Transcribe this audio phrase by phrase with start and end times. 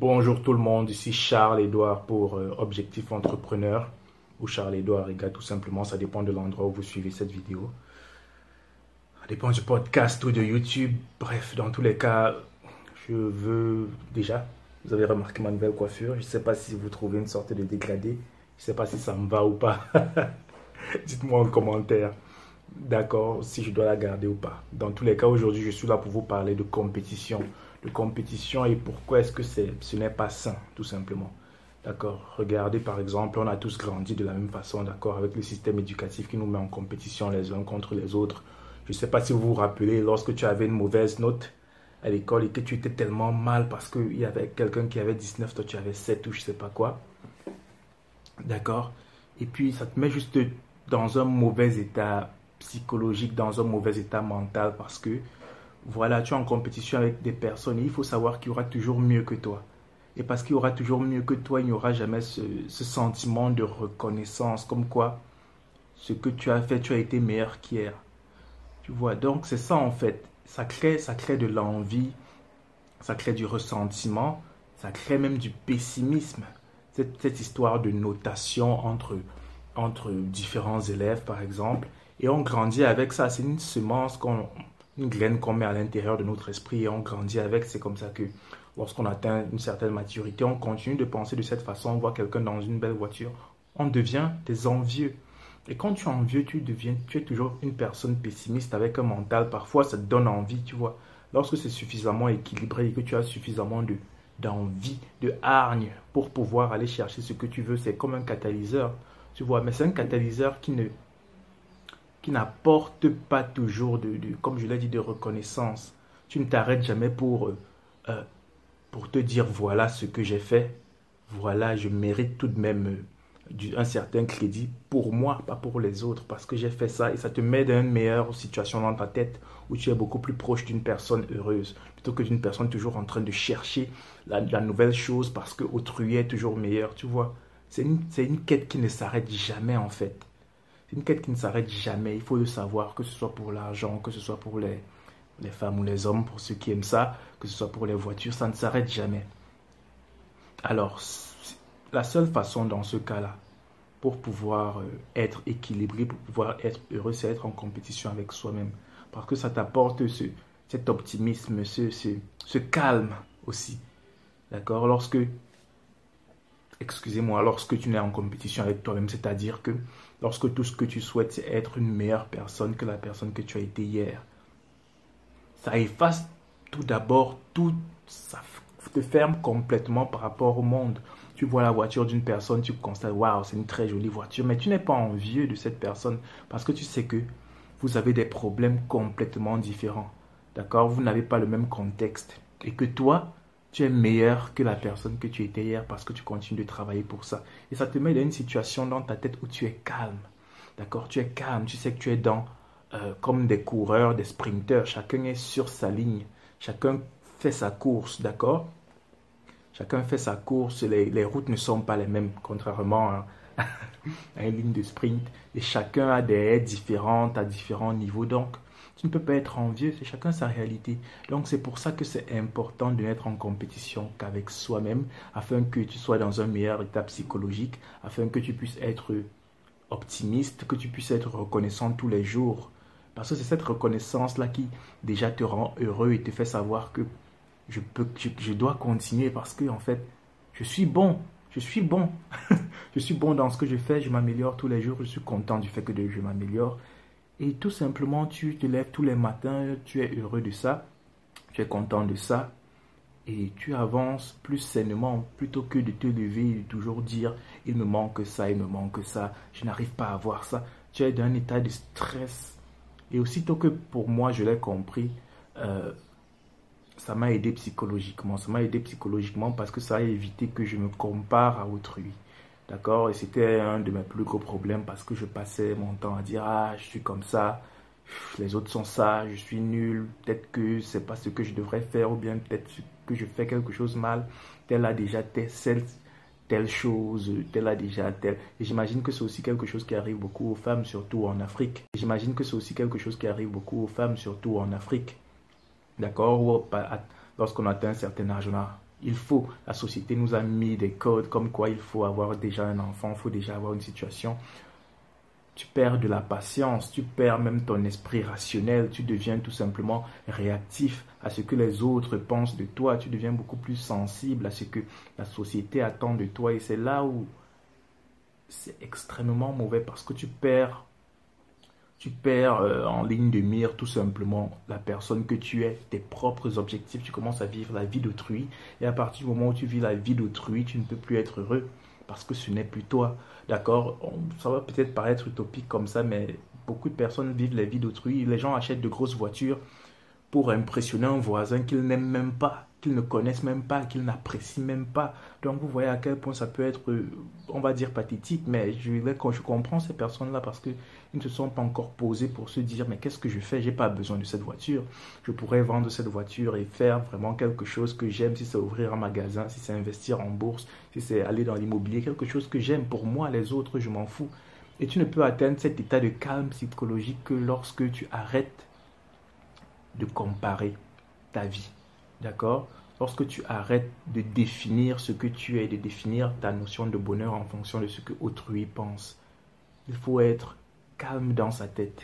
[0.00, 3.86] Bonjour tout le monde, ici Charles-Édouard pour euh, Objectif Entrepreneur
[4.40, 7.70] ou Charles-Édouard Ega tout simplement, ça dépend de l'endroit où vous suivez cette vidéo.
[9.20, 10.96] Ça dépend du podcast ou de YouTube.
[11.18, 12.34] Bref, dans tous les cas,
[13.06, 14.46] je veux déjà,
[14.86, 16.14] vous avez remarqué ma nouvelle coiffure.
[16.14, 18.12] Je ne sais pas si vous trouvez une sorte de dégradé.
[18.56, 19.80] Je ne sais pas si ça me va ou pas.
[21.06, 22.12] Dites-moi en commentaire.
[22.74, 24.62] D'accord, si je dois la garder ou pas.
[24.72, 27.42] Dans tous les cas, aujourd'hui, je suis là pour vous parler de compétition
[27.84, 31.32] de compétition et pourquoi est-ce que c'est, ce n'est pas sain, tout simplement.
[31.84, 35.42] D'accord Regardez, par exemple, on a tous grandi de la même façon, d'accord, avec le
[35.42, 38.44] système éducatif qui nous met en compétition les uns contre les autres.
[38.84, 41.52] Je ne sais pas si vous vous rappelez, lorsque tu avais une mauvaise note
[42.02, 45.14] à l'école et que tu étais tellement mal parce qu'il y avait quelqu'un qui avait
[45.14, 47.00] 19, toi tu avais 7 ou je ne sais pas quoi.
[48.44, 48.92] D'accord
[49.40, 50.38] Et puis ça te met juste
[50.88, 55.18] dans un mauvais état psychologique, dans un mauvais état mental parce que
[55.86, 58.64] voilà, tu es en compétition avec des personnes et il faut savoir qu'il y aura
[58.64, 59.62] toujours mieux que toi.
[60.16, 63.50] Et parce qu'il y aura toujours mieux que toi, il n'y aura jamais ce, sentiment
[63.50, 65.20] de reconnaissance, comme quoi
[65.94, 67.94] ce que tu as fait, tu as été meilleur qu'hier.
[68.82, 70.24] Tu vois, donc c'est ça en fait.
[70.44, 72.10] Ça crée, ça crée de l'envie,
[73.00, 74.42] ça crée du ressentiment,
[74.76, 76.44] ça crée même du pessimisme.
[76.92, 79.16] Cette, cette histoire de notation entre,
[79.76, 81.88] entre différents élèves, par exemple.
[82.18, 83.30] Et on grandit avec ça.
[83.30, 84.48] C'est une semence qu'on
[85.00, 87.64] une graine qu'on met à l'intérieur de notre esprit et on grandit avec.
[87.64, 88.24] C'est comme ça que
[88.76, 91.90] lorsqu'on atteint une certaine maturité, on continue de penser de cette façon.
[91.90, 93.32] On voit quelqu'un dans une belle voiture,
[93.76, 95.14] on devient des envieux.
[95.68, 99.02] Et quand tu es envieux, tu deviens, tu es toujours une personne pessimiste avec un
[99.02, 99.48] mental.
[99.48, 100.98] Parfois, ça te donne envie, tu vois.
[101.32, 103.96] Lorsque c'est suffisamment équilibré et que tu as suffisamment de
[104.38, 108.94] d'envie, de hargne pour pouvoir aller chercher ce que tu veux, c'est comme un catalyseur,
[109.34, 109.60] tu vois.
[109.60, 110.84] Mais c'est un catalyseur qui ne
[112.22, 115.94] qui n'apporte pas toujours, de, comme je l'ai dit, de reconnaissance.
[116.28, 117.58] Tu ne t'arrêtes jamais pour, euh,
[118.08, 118.22] euh,
[118.90, 120.74] pour te dire voilà ce que j'ai fait,
[121.30, 126.04] voilà, je mérite tout de même euh, un certain crédit pour moi, pas pour les
[126.04, 128.94] autres, parce que j'ai fait ça et ça te met dans une meilleure situation dans
[128.94, 132.70] ta tête où tu es beaucoup plus proche d'une personne heureuse plutôt que d'une personne
[132.70, 133.90] toujours en train de chercher
[134.26, 137.34] la, nouvelle chose parce que autrui est toujours meilleur, tu vois.
[137.68, 140.26] C'est une quête qui ne s'arrête jamais en fait.
[140.90, 142.16] C'est une quête qui ne s'arrête jamais.
[142.16, 144.82] Il faut le savoir, que ce soit pour l'argent, que ce soit pour les,
[145.40, 147.94] les femmes ou les hommes, pour ceux qui aiment ça, que ce soit pour les
[147.94, 149.24] voitures, ça ne s'arrête jamais.
[150.64, 151.00] Alors,
[151.92, 153.36] la seule façon dans ce cas-là,
[154.00, 158.72] pour pouvoir euh, être équilibré, pour pouvoir être heureux, c'est être en compétition avec soi-même.
[159.12, 160.24] Parce que ça t'apporte ce,
[160.68, 162.08] cet optimisme, ce, ce,
[162.44, 163.14] ce calme
[163.46, 163.78] aussi.
[164.50, 164.88] D'accord?
[164.88, 165.18] Lorsque
[166.80, 169.72] excusez-moi, lorsque tu n'es en compétition avec toi-même, c'est-à-dire que
[170.22, 173.42] lorsque tout ce que tu souhaites, c'est être une meilleure personne que la personne que
[173.42, 174.22] tu as été hier.
[175.62, 176.26] Ça efface
[176.70, 177.74] tout d'abord tout,
[178.06, 178.40] ça
[178.94, 181.00] te ferme complètement par rapport au monde.
[181.36, 184.56] Tu vois la voiture d'une personne, tu constates, waouh, c'est une très jolie voiture, mais
[184.56, 186.18] tu n'es pas envieux de cette personne
[186.48, 187.20] parce que tu sais que
[187.80, 190.10] vous avez des problèmes complètement différents.
[190.54, 190.88] D'accord?
[190.88, 192.40] Vous n'avez pas le même contexte.
[192.62, 193.32] Et que toi,
[193.72, 196.66] tu es meilleur que la personne que tu étais hier parce que tu continues de
[196.66, 197.44] travailler pour ça.
[197.70, 200.18] Et ça te met dans une situation dans ta tête où tu es calme.
[200.76, 201.08] D'accord?
[201.08, 201.66] Tu es calme.
[201.66, 202.46] Tu sais que tu es dans,
[202.94, 204.86] euh, comme des coureurs, des sprinteurs.
[204.86, 206.24] Chacun est sur sa ligne.
[206.58, 207.00] Chacun
[207.38, 208.20] fait sa course.
[208.20, 208.68] D'accord?
[209.72, 210.82] Chacun fait sa course.
[210.82, 213.24] Les, routes ne sont pas les mêmes, contrairement
[214.36, 215.22] à, une ligne de sprint.
[215.54, 218.26] Et chacun a des aides différentes à différents niveaux.
[218.26, 218.56] Donc,
[219.00, 220.98] tu ne peux pas être envieux, c'est chacun sa réalité.
[221.30, 225.80] Donc c'est pour ça que c'est important de n'être en compétition qu'avec soi-même, afin que
[225.80, 229.14] tu sois dans un meilleur état psychologique, afin que tu puisses être
[229.88, 232.70] optimiste, que tu puisses être reconnaissant tous les jours.
[233.14, 234.68] Parce que c'est cette reconnaissance-là qui
[235.02, 237.06] déjà te rend heureux et te fait savoir que
[237.70, 240.04] je, peux, je, dois continuer parce que en fait,
[240.52, 241.20] je suis bon.
[241.52, 242.10] Je suis bon.
[242.94, 245.22] je suis bon dans ce que je fais, je m'améliore tous les jours, je suis
[245.22, 246.78] content du fait que je m'améliore.
[247.40, 250.86] Et tout simplement, tu te lèves tous les matins, tu es heureux de ça,
[251.52, 252.52] tu es content de ça,
[253.26, 257.34] et tu avances plus sainement plutôt que de te lever et toujours dire
[257.66, 260.64] il me manque ça, il me manque ça, je n'arrive pas à voir ça.
[260.92, 262.58] Tu es dans un état de stress.
[263.12, 265.10] Et aussitôt que pour moi je l'ai compris,
[265.56, 265.92] euh,
[266.96, 268.36] ça m'a aidé psychologiquement.
[268.36, 272.12] Ça m'a aidé psychologiquement parce que ça a évité que je me compare à autrui.
[272.70, 273.10] D'accord?
[273.10, 276.22] Et c'était un de mes plus gros problèmes parce que je passais mon temps à
[276.22, 277.62] dire Ah, je suis comme ça,
[278.38, 281.80] les autres sont ça, je suis nul, peut-être que c'est pas ce que je devrais
[281.80, 282.70] faire ou bien peut-être
[283.06, 284.26] que je fais quelque chose mal.
[284.68, 285.50] Tel a déjà telle,
[286.46, 288.36] telle chose, tel a déjà tel.
[288.60, 291.84] Et j'imagine que c'est aussi quelque chose qui arrive beaucoup aux femmes, surtout en Afrique.
[291.94, 295.16] J'imagine que c'est aussi quelque chose qui arrive beaucoup aux femmes, surtout en Afrique.
[295.98, 296.68] D'accord?
[297.36, 299.48] Lorsqu'on atteint un certain âge, on a Il faut.
[299.66, 303.12] La société nous a mis des codes comme quoi il faut avoir déjà un enfant,
[303.14, 304.36] il faut déjà avoir une situation.
[305.54, 310.04] Tu perds de la patience, tu perds même ton esprit rationnel, tu deviens tout simplement
[310.28, 314.50] réactif à ce que les autres pensent de toi, tu deviens beaucoup plus sensible à
[314.50, 314.80] ce que
[315.18, 317.26] la société attend de toi et c'est là où
[318.48, 320.84] c'est extrêmement mauvais parce que tu perds
[322.00, 325.98] tu perds euh, en ligne de mire tout simplement la personne que tu es, tes
[325.98, 328.48] propres objectifs, tu commences à vivre la vie d'autrui
[328.80, 331.18] et à partir du moment où tu vis la vie d'autrui, tu ne peux plus
[331.18, 331.68] être heureux
[332.06, 333.18] parce que ce n'est plus toi.
[333.48, 334.00] D'accord?
[334.38, 336.36] Ça va peut-être paraître utopique comme ça, mais
[336.66, 338.24] beaucoup de personnes vivent la vie d'autrui.
[338.24, 339.58] Les gens achètent de grosses voitures
[340.30, 344.64] pour impressionner un voisin qu'ils n'aiment même pas qu'ils ne connaissent même pas, qu'ils n'apprécient
[344.64, 345.14] même pas.
[345.42, 346.80] Donc vous voyez à quel point ça peut être,
[347.48, 350.74] on va dire, pathétique, mais je, je comprends ces personnes-là parce qu'ils
[351.14, 353.60] ne se sont pas encore posés pour se dire, mais qu'est-ce que je fais?
[353.60, 354.82] J'ai pas besoin de cette voiture.
[355.24, 358.92] Je pourrais vendre cette voiture et faire vraiment quelque chose que j'aime, si c'est ouvrir
[358.92, 362.58] un magasin, si c'est investir en bourse, si c'est aller dans l'immobilier, quelque chose que
[362.58, 362.84] j'aime.
[362.84, 364.28] Pour moi, les autres, je m'en fous.
[364.82, 368.64] Et tu ne peux atteindre cet état de calme psychologique que lorsque tu arrêtes
[369.96, 370.74] de comparer
[371.32, 371.70] ta vie
[372.20, 372.68] D'accord?
[372.98, 377.32] Lorsque tu arrêtes de définir ce que tu es, de définir ta notion de bonheur
[377.32, 379.18] en fonction de ce que autrui pense,
[379.88, 380.56] il faut être
[380.98, 382.02] calme dans sa tête.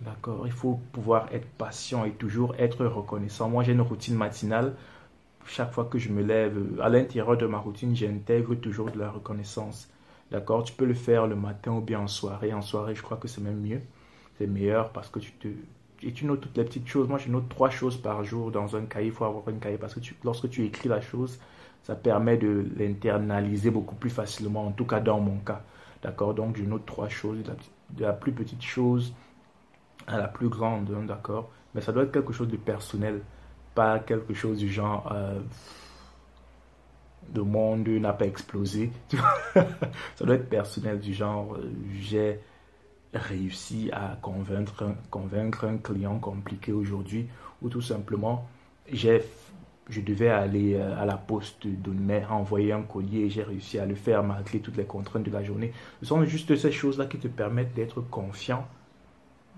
[0.00, 0.46] D'accord?
[0.46, 3.50] Il faut pouvoir être patient et toujours être reconnaissant.
[3.50, 4.74] Moi, j'ai une routine matinale.
[5.44, 9.10] Chaque fois que je me lève, à l'intérieur de ma routine, j'intègre toujours de la
[9.10, 9.90] reconnaissance.
[10.30, 10.64] D'accord?
[10.64, 12.54] Tu peux le faire le matin ou bien en soirée.
[12.54, 13.82] En soirée, je crois que c'est même mieux.
[14.38, 15.48] C'est meilleur parce que tu te,
[16.02, 17.08] et tu notes toutes les petites choses.
[17.08, 19.08] Moi, je note trois choses par jour dans un cahier.
[19.08, 21.38] Il faut avoir un cahier parce que lorsque tu écris la chose,
[21.82, 25.62] ça permet de l'internaliser beaucoup plus facilement, en tout cas dans mon cas.
[26.02, 26.34] D'accord?
[26.34, 27.38] Donc, je note trois choses,
[27.90, 29.12] de la, plus petite chose
[30.06, 31.50] à la plus grande, hein, d'accord?
[31.74, 33.22] Mais ça doit être quelque chose de personnel,
[33.74, 35.12] pas quelque chose du genre.
[35.12, 35.40] Euh,
[37.34, 38.90] le monde n'a pas explosé.
[39.54, 41.70] ça doit être personnel, du genre, euh,
[42.00, 42.40] j'ai
[43.14, 47.26] réussi à convaincre, un client compliqué aujourd'hui
[47.62, 48.48] ou tout simplement
[49.90, 53.86] je devais aller euh, à la poste donner envoyer un courrier et j'ai réussi à
[53.86, 55.72] le faire malgré toutes les contraintes de la journée.
[56.00, 58.66] Ce sont juste ces choses-là qui te permettent d'être confiant,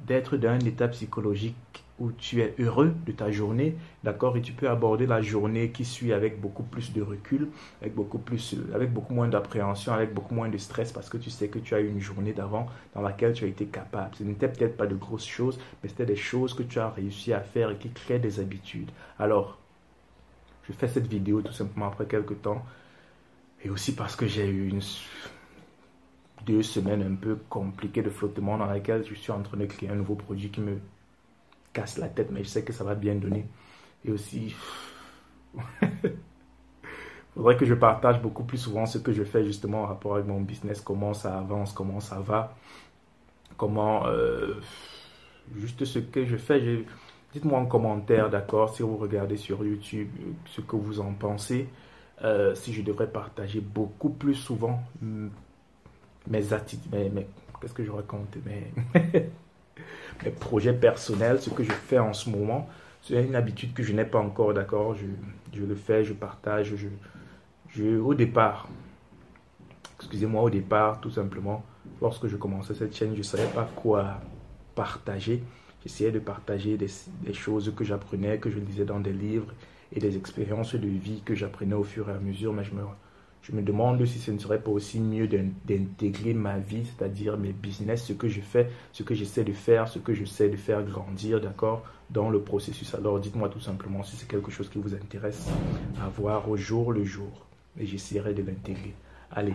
[0.06, 4.52] d'être dans un état psychologique où tu es heureux de ta journée, d'accord, et tu
[4.52, 7.48] peux aborder la journée qui suit avec beaucoup plus de recul,
[7.80, 11.30] avec beaucoup plus, avec beaucoup moins d'appréhension, avec beaucoup moins de stress, parce que tu
[11.30, 12.66] sais que tu as eu une journée d'avant
[12.96, 14.16] dans laquelle tu as été capable.
[14.16, 17.32] Ce n'était peut-être pas de grosses choses, mais c'était des choses que tu as réussi
[17.32, 18.90] à faire et qui créent des habitudes.
[19.20, 19.58] Alors,
[20.64, 22.64] je fais cette vidéo tout simplement après quelques temps,
[23.64, 24.80] et aussi parce que j'ai eu une
[26.46, 29.88] deux semaines un peu compliquées de flottement dans lesquelles je suis en train de créer
[29.88, 30.78] un nouveau produit qui me
[31.72, 33.46] casse la tête, mais je sais que ça va bien donner.
[34.04, 34.54] Et aussi,
[35.54, 36.10] il
[37.34, 40.26] faudrait que je partage beaucoup plus souvent ce que je fais justement en rapport avec
[40.26, 42.56] mon business, comment ça avance, comment ça va,
[43.56, 44.60] comment, euh,
[45.54, 46.84] juste ce que je fais.
[47.32, 50.08] Dites-moi en commentaire, d'accord, si vous regardez sur YouTube,
[50.46, 51.68] ce que vous en pensez.
[52.24, 54.80] Euh, si je devrais partager beaucoup plus souvent
[56.28, 57.26] mes attitudes, mais, mais
[57.60, 58.70] qu'est-ce que je raconte, mais
[60.24, 62.68] mes projets personnels, ce que je fais en ce moment.
[63.02, 66.74] C'est une habitude que je n'ai pas encore, d'accord je, le fais, je partage.
[66.76, 66.88] Je,
[67.68, 68.68] je, au départ,
[69.98, 71.64] excusez-moi, au départ, tout simplement,
[72.00, 74.20] lorsque je commençais cette chaîne, je ne savais pas quoi
[74.74, 75.42] partager.
[75.82, 76.90] J'essayais de partager des,
[77.22, 79.52] des choses que j'apprenais, que je lisais dans des livres
[79.92, 82.82] et des expériences de vie que j'apprenais au fur et à mesure, mais je me
[83.42, 87.52] je me demande si ce ne serait pas aussi mieux d'intégrer ma vie, c'est-à-dire mes
[87.52, 90.84] business, ce que je fais, ce que j'essaie de faire, ce que j'essaie de faire
[90.84, 92.94] grandir, d'accord, dans le processus.
[92.94, 95.48] Alors dites-moi tout simplement si c'est quelque chose qui vous intéresse
[96.00, 97.46] à voir au jour le jour.
[97.80, 98.94] Et j'essaierai de l'intégrer.
[99.32, 99.54] Allez.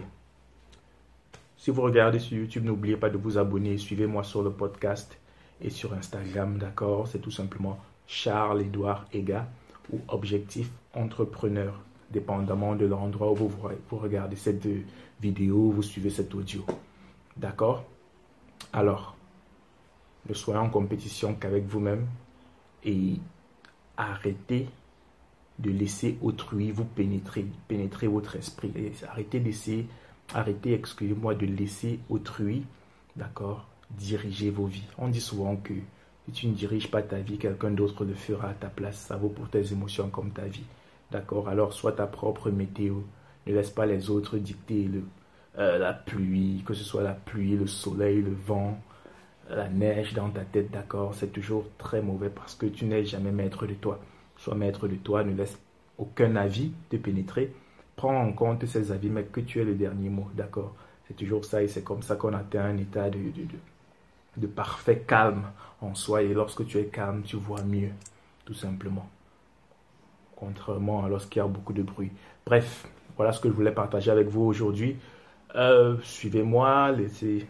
[1.56, 3.78] Si vous regardez sur YouTube, n'oubliez pas de vous abonner.
[3.78, 5.18] Suivez-moi sur le podcast
[5.62, 9.48] et sur Instagram, d'accord C'est tout simplement Charles-Édouard Ega
[9.94, 11.80] ou Objectif Entrepreneur
[12.12, 13.52] dépendamment de l'endroit où vous,
[13.90, 14.68] vous regardez cette
[15.22, 16.66] vidéo, vous suivez cet audio.
[17.36, 17.84] D'accord?
[18.74, 19.16] Alors,
[20.28, 22.08] ne soyez en compétition qu'avec vous-même
[22.84, 23.16] et
[23.96, 24.68] arrêtez
[25.60, 28.72] de laisser autrui vous pénétrer, pénétrer votre esprit.
[29.08, 29.88] arrêtez d'essayer,
[30.34, 32.64] arrêtez, excusez-moi, de laisser autrui,
[33.16, 34.88] d'accord, diriger vos vies.
[34.98, 35.74] On dit souvent que
[36.26, 38.98] si tu ne diriges pas ta vie, quelqu'un d'autre le fera à ta place.
[38.98, 40.66] Ça vaut pour tes émotions comme ta vie.
[41.12, 42.96] D'accord Alors, sois ta propre météo.
[43.46, 44.90] Ne laisse pas les autres dicter
[45.58, 48.78] euh, la pluie, que ce soit la pluie, le soleil, le vent,
[49.50, 53.32] la neige dans ta tête, d'accord C'est toujours très mauvais parce que tu n'es jamais
[53.32, 54.00] maître de toi.
[54.38, 55.58] Sois maître de toi, ne laisse
[55.98, 57.54] aucun avis de pénétrer,
[57.96, 60.76] prends en compte ces avis, mais que tu es le dernier mot, d'accord
[61.08, 63.48] C'est toujours ça et c'est comme ça qu'on atteint un état de, de,
[64.38, 65.44] de parfait calme
[65.82, 66.22] en soi.
[66.24, 67.92] Et lorsque tu es calme, tu vois mieux,
[68.46, 69.10] tout simplement.
[70.40, 72.12] Contrairement à lorsqu'il y a beaucoup de bruit.
[72.46, 74.98] Bref, voilà ce que je voulais partager avec vous aujourd'hui.
[75.56, 77.48] Euh, suivez-moi, laissez,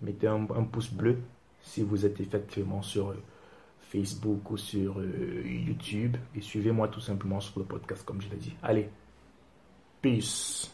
[0.00, 1.18] mettez un, pouce bleu
[1.60, 3.22] si vous êtes effectivement sur euh,
[3.80, 6.16] Facebook ou sur euh, YouTube.
[6.36, 8.54] Et suivez-moi tout simplement sur le podcast, comme je l'ai dit.
[8.62, 8.88] Allez,
[10.00, 10.70] peace.